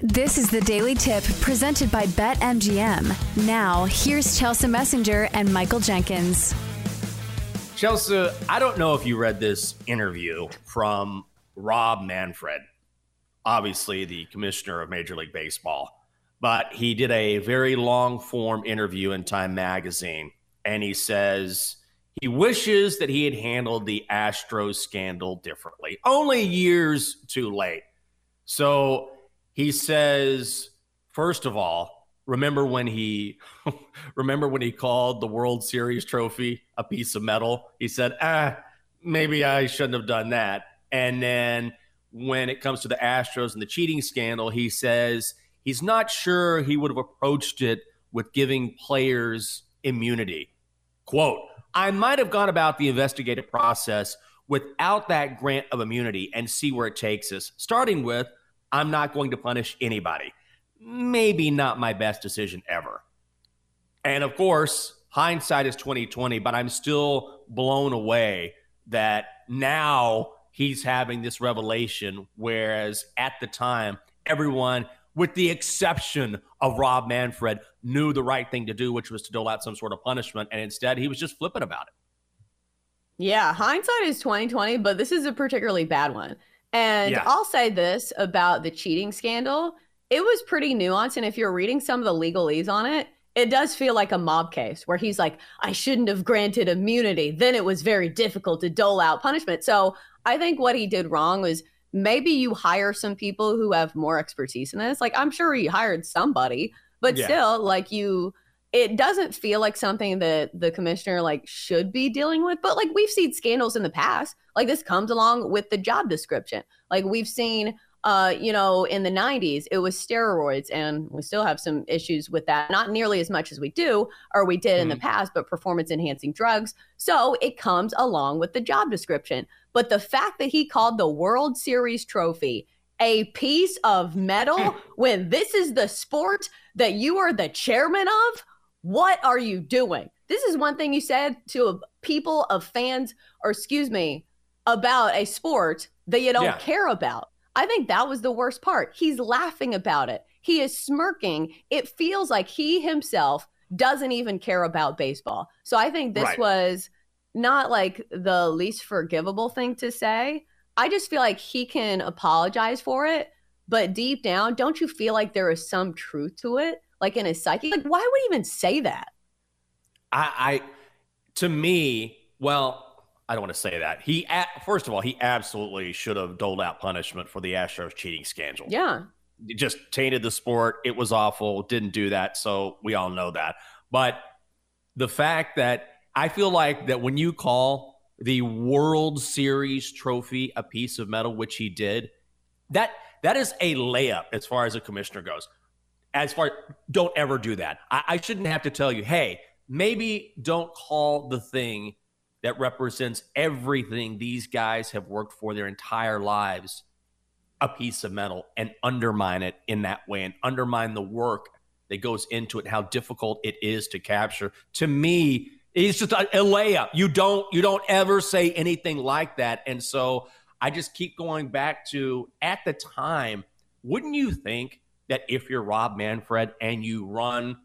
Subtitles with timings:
[0.00, 3.46] This is the Daily Tip presented by BetMGM.
[3.46, 6.54] Now, here's Chelsea Messenger and Michael Jenkins.
[7.76, 11.24] Chelsea, I don't know if you read this interview from
[11.54, 12.60] Rob Manfred,
[13.46, 15.98] obviously the commissioner of Major League Baseball,
[16.42, 20.30] but he did a very long form interview in Time Magazine,
[20.66, 21.76] and he says
[22.20, 27.82] he wishes that he had handled the Astros scandal differently, only years too late.
[28.44, 29.15] So
[29.56, 30.68] he says,
[31.12, 33.38] first of all, remember when he
[34.14, 37.64] remember when he called the World Series trophy a piece of metal?
[37.80, 38.58] He said, ah,
[39.02, 40.64] maybe I shouldn't have done that.
[40.92, 41.72] And then
[42.12, 46.60] when it comes to the Astros and the cheating scandal, he says he's not sure
[46.60, 47.80] he would have approached it
[48.12, 50.50] with giving players immunity.
[51.06, 51.40] Quote,
[51.72, 56.72] I might have gone about the investigative process without that grant of immunity and see
[56.72, 58.26] where it takes us, starting with
[58.72, 60.32] I'm not going to punish anybody.
[60.80, 63.02] Maybe not my best decision ever.
[64.04, 68.54] And of course, hindsight is 2020, but I'm still blown away
[68.88, 76.78] that now he's having this revelation whereas at the time everyone with the exception of
[76.78, 79.92] Rob Manfred knew the right thing to do which was to dole out some sort
[79.92, 81.94] of punishment and instead he was just flippant about it.
[83.18, 86.36] Yeah, hindsight is 2020, but this is a particularly bad one.
[86.76, 87.22] And yeah.
[87.24, 89.76] I'll say this about the cheating scandal.
[90.10, 91.16] It was pretty nuanced.
[91.16, 94.18] And if you're reading some of the legalese on it, it does feel like a
[94.18, 97.30] mob case where he's like, I shouldn't have granted immunity.
[97.30, 99.64] Then it was very difficult to dole out punishment.
[99.64, 99.96] So
[100.26, 101.62] I think what he did wrong was
[101.94, 105.00] maybe you hire some people who have more expertise in this.
[105.00, 107.24] Like, I'm sure he hired somebody, but yeah.
[107.24, 108.34] still, like, you
[108.72, 112.88] it doesn't feel like something that the commissioner like should be dealing with but like
[112.94, 117.04] we've seen scandals in the past like this comes along with the job description like
[117.04, 121.60] we've seen uh you know in the 90s it was steroids and we still have
[121.60, 124.82] some issues with that not nearly as much as we do or we did mm.
[124.82, 125.02] in the mm-hmm.
[125.02, 130.00] past but performance enhancing drugs so it comes along with the job description but the
[130.00, 132.66] fact that he called the world series trophy
[133.00, 138.44] a piece of metal when this is the sport that you are the chairman of
[138.86, 140.08] what are you doing?
[140.28, 144.26] This is one thing you said to people of fans, or excuse me,
[144.64, 146.58] about a sport that you don't yeah.
[146.58, 147.30] care about.
[147.56, 148.94] I think that was the worst part.
[148.96, 150.22] He's laughing about it.
[150.40, 151.52] He is smirking.
[151.68, 155.48] It feels like he himself doesn't even care about baseball.
[155.64, 156.38] So I think this right.
[156.38, 156.88] was
[157.34, 160.44] not like the least forgivable thing to say.
[160.76, 163.30] I just feel like he can apologize for it,
[163.66, 166.78] but deep down, don't you feel like there is some truth to it?
[167.00, 167.70] Like in his psyche.
[167.70, 169.08] Like, why would he even say that?
[170.12, 170.62] I, I
[171.36, 172.86] to me, well,
[173.28, 174.02] I don't want to say that.
[174.02, 174.26] He
[174.64, 178.66] first of all, he absolutely should have doled out punishment for the Astros cheating scandal.
[178.68, 179.02] Yeah.
[179.46, 180.76] It just tainted the sport.
[180.84, 181.62] It was awful.
[181.62, 183.56] Didn't do that, so we all know that.
[183.90, 184.18] But
[184.94, 190.62] the fact that I feel like that when you call the World Series trophy a
[190.62, 192.10] piece of metal, which he did,
[192.70, 192.92] that
[193.22, 195.48] that is a layup as far as a commissioner goes
[196.16, 196.50] as far
[196.90, 197.78] don't ever do that.
[197.90, 201.94] I, I shouldn't have to tell you, hey, maybe don't call the thing
[202.42, 206.84] that represents everything these guys have worked for their entire lives
[207.60, 211.46] a piece of metal and undermine it in that way and undermine the work
[211.88, 214.52] that goes into it how difficult it is to capture.
[214.74, 216.88] To me it's just a, a, layup.
[216.94, 219.62] You don't you don't ever say anything like that.
[219.66, 220.28] And so
[220.58, 223.44] i just keep going back to at the time
[223.82, 227.56] wouldn't you think that if you're Rob Manfred and you run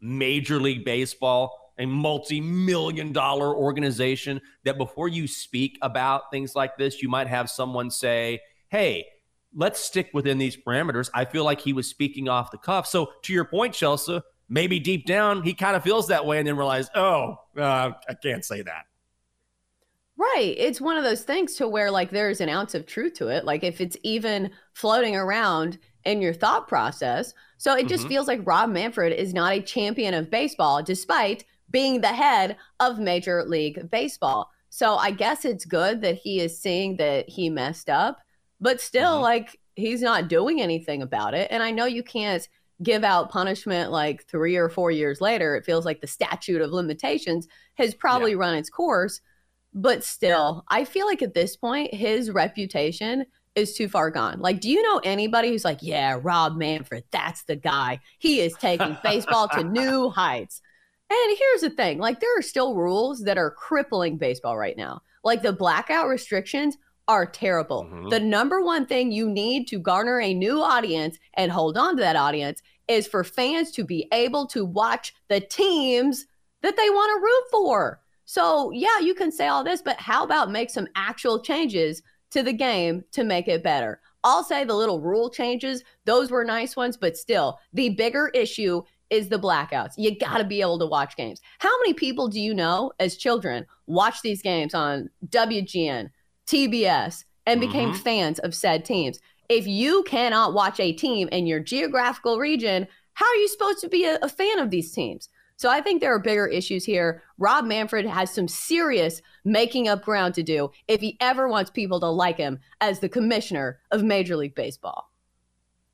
[0.00, 6.76] Major League Baseball, a multi million dollar organization, that before you speak about things like
[6.76, 9.06] this, you might have someone say, hey,
[9.54, 11.10] let's stick within these parameters.
[11.14, 12.86] I feel like he was speaking off the cuff.
[12.86, 16.46] So, to your point, Chelsea, maybe deep down he kind of feels that way and
[16.46, 18.84] then realize, oh, uh, I can't say that.
[20.16, 20.54] Right.
[20.56, 23.44] It's one of those things to where like there's an ounce of truth to it.
[23.44, 27.34] Like if it's even floating around in your thought process.
[27.58, 28.10] So it just mm-hmm.
[28.10, 32.98] feels like Rob Manfred is not a champion of baseball, despite being the head of
[32.98, 34.50] Major League Baseball.
[34.68, 38.20] So I guess it's good that he is seeing that he messed up,
[38.60, 39.22] but still, mm-hmm.
[39.22, 41.48] like, he's not doing anything about it.
[41.50, 42.46] And I know you can't
[42.82, 45.56] give out punishment like three or four years later.
[45.56, 48.38] It feels like the statute of limitations has probably yeah.
[48.38, 49.20] run its course.
[49.72, 54.40] But still, I feel like at this point, his reputation is too far gone.
[54.40, 58.00] Like, do you know anybody who's like, yeah, Rob Manfred, that's the guy.
[58.18, 60.60] He is taking baseball to new heights.
[61.10, 65.02] And here's the thing like, there are still rules that are crippling baseball right now.
[65.24, 66.76] Like, the blackout restrictions
[67.08, 67.84] are terrible.
[67.84, 68.08] Mm-hmm.
[68.08, 72.00] The number one thing you need to garner a new audience and hold on to
[72.00, 76.26] that audience is for fans to be able to watch the teams
[76.62, 78.00] that they want to root for.
[78.24, 82.02] So, yeah, you can say all this, but how about make some actual changes
[82.32, 84.00] to the game to make it better?
[84.24, 88.82] I'll say the little rule changes, those were nice ones, but still, the bigger issue
[89.10, 89.92] is the blackouts.
[89.98, 91.40] You got to be able to watch games.
[91.58, 96.10] How many people do you know as children watch these games on WGN,
[96.46, 98.02] TBS, and became mm-hmm.
[98.02, 99.18] fans of said teams?
[99.48, 103.88] If you cannot watch a team in your geographical region, how are you supposed to
[103.88, 105.28] be a, a fan of these teams?
[105.62, 107.22] So I think there are bigger issues here.
[107.38, 112.00] Rob Manfred has some serious making up ground to do if he ever wants people
[112.00, 115.12] to like him as the commissioner of Major League Baseball.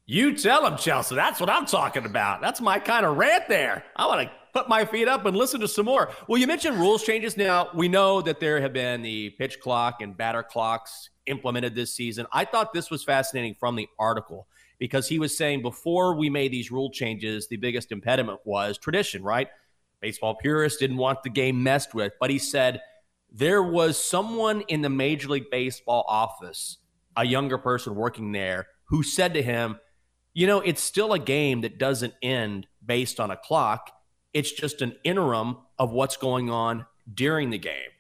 [0.06, 1.16] You tell him, Chelsea.
[1.16, 2.40] That's what I'm talking about.
[2.40, 3.84] That's my kind of rant there.
[3.94, 6.12] I want to put my feet up and listen to some more.
[6.28, 7.36] Well, you mentioned rules changes.
[7.36, 11.92] Now, we know that there have been the pitch clock and batter clocks implemented this
[11.92, 12.24] season.
[12.32, 14.48] I thought this was fascinating from the article
[14.78, 19.22] because he was saying before we made these rule changes, the biggest impediment was tradition,
[19.22, 19.48] right?
[20.00, 22.80] Baseball purists didn't want the game messed with, but he said
[23.30, 26.78] there was someone in the Major League Baseball office,
[27.16, 29.80] a younger person working there, who said to him,
[30.32, 33.90] You know, it's still a game that doesn't end based on a clock.
[34.32, 37.90] It's just an interim of what's going on during the game.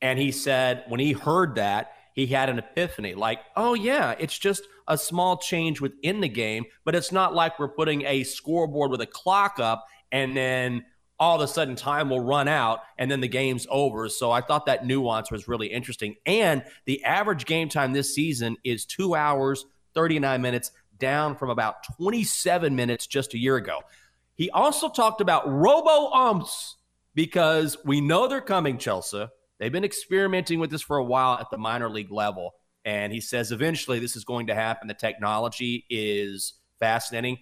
[0.00, 4.38] And he said, when he heard that, he had an epiphany like, oh, yeah, it's
[4.38, 8.90] just a small change within the game, but it's not like we're putting a scoreboard
[8.90, 10.84] with a clock up and then
[11.18, 14.08] all of a sudden time will run out and then the game's over.
[14.08, 16.16] So I thought that nuance was really interesting.
[16.26, 19.64] And the average game time this season is two hours,
[19.94, 23.80] 39 minutes, down from about 27 minutes just a year ago.
[24.34, 26.76] He also talked about robo umps
[27.14, 29.28] because we know they're coming, Chelsea.
[29.62, 32.54] They've been experimenting with this for a while at the minor league level.
[32.84, 34.88] And he says eventually this is going to happen.
[34.88, 37.38] The technology is fascinating.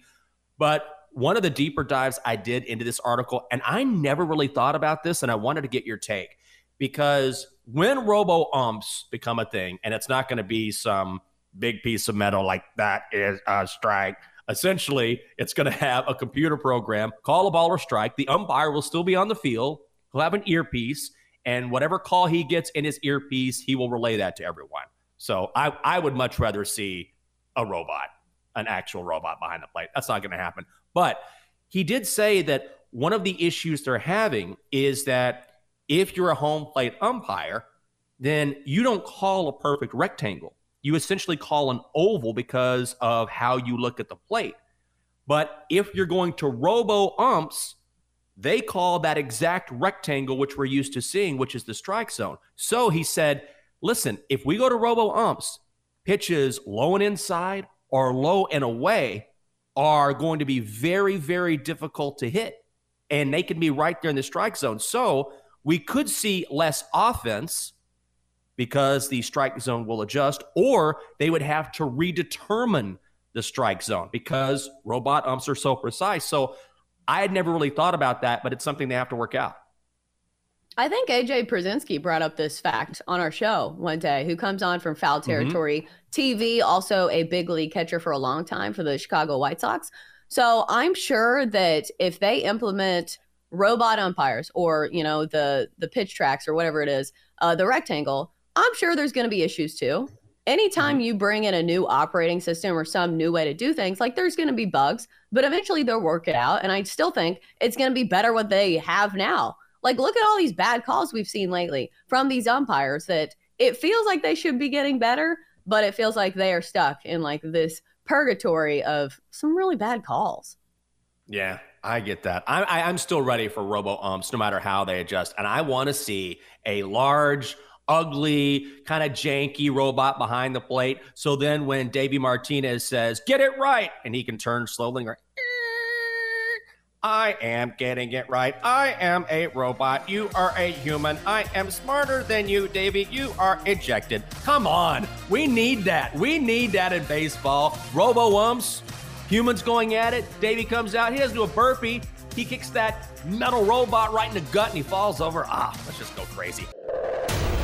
[0.59, 4.47] But one of the deeper dives I did into this article, and I never really
[4.47, 6.37] thought about this, and I wanted to get your take
[6.77, 11.21] because when robo umps become a thing, and it's not going to be some
[11.57, 14.17] big piece of metal like that is a strike.
[14.47, 18.15] Essentially, it's going to have a computer program, call a ball or strike.
[18.15, 19.79] The umpire will still be on the field.
[20.13, 21.09] He'll have an earpiece,
[21.45, 24.83] and whatever call he gets in his earpiece, he will relay that to everyone.
[25.17, 27.11] So I, I would much rather see
[27.55, 28.07] a robot,
[28.55, 29.89] an actual robot behind the plate.
[29.93, 30.65] That's not going to happen.
[30.93, 31.19] But
[31.69, 35.47] he did say that one of the issues they're having is that
[35.87, 37.65] if you're a home plate umpire,
[38.19, 40.55] then you don't call a perfect rectangle.
[40.81, 44.55] You essentially call an oval because of how you look at the plate.
[45.27, 47.75] But if you're going to robo umps,
[48.41, 52.37] they call that exact rectangle, which we're used to seeing, which is the strike zone.
[52.55, 53.47] So he said,
[53.81, 55.59] listen, if we go to robo umps,
[56.05, 59.27] pitches low and inside or low and away
[59.75, 62.55] are going to be very, very difficult to hit.
[63.09, 64.79] And they can be right there in the strike zone.
[64.79, 65.33] So
[65.63, 67.73] we could see less offense
[68.55, 72.97] because the strike zone will adjust, or they would have to redetermine
[73.33, 76.25] the strike zone because robot umps are so precise.
[76.25, 76.55] So
[77.11, 79.57] I had never really thought about that, but it's something they have to work out.
[80.77, 84.63] I think AJ Pierzynski brought up this fact on our show one day, who comes
[84.63, 85.29] on from Foul mm-hmm.
[85.29, 86.41] Territory mm-hmm.
[86.41, 89.91] TV, also a big league catcher for a long time for the Chicago White Sox.
[90.29, 93.19] So I'm sure that if they implement
[93.51, 97.67] robot umpires or you know the the pitch tracks or whatever it is, uh, the
[97.67, 100.07] rectangle, I'm sure there's going to be issues too.
[100.51, 101.05] Anytime mm-hmm.
[101.05, 104.17] you bring in a new operating system or some new way to do things, like
[104.17, 106.61] there's going to be bugs, but eventually they'll work it out.
[106.61, 109.55] And I still think it's going to be better what they have now.
[109.81, 113.77] Like, look at all these bad calls we've seen lately from these umpires that it
[113.77, 117.21] feels like they should be getting better, but it feels like they are stuck in
[117.21, 120.57] like this purgatory of some really bad calls.
[121.27, 122.43] Yeah, I get that.
[122.45, 125.33] I, I, I'm still ready for robo umps, no matter how they adjust.
[125.37, 127.55] And I want to see a large,
[127.87, 130.99] ugly, kind of janky robot behind the plate.
[131.13, 135.05] So then when Davey Martinez says, get it right, and he can turn slowly
[137.03, 138.55] I am getting it right.
[138.63, 140.07] I am a robot.
[140.07, 141.17] You are a human.
[141.25, 143.07] I am smarter than you, Davey.
[143.09, 144.21] You are ejected.
[144.43, 145.07] Come on.
[145.27, 146.13] We need that.
[146.15, 147.79] We need that in baseball.
[147.95, 148.83] Robo umps,
[149.27, 150.25] humans going at it.
[150.41, 151.11] Davey comes out.
[151.11, 152.03] He doesn't do a burpee.
[152.35, 155.45] He kicks that metal robot right in the gut and he falls over.
[155.47, 156.67] Ah, let's just go crazy.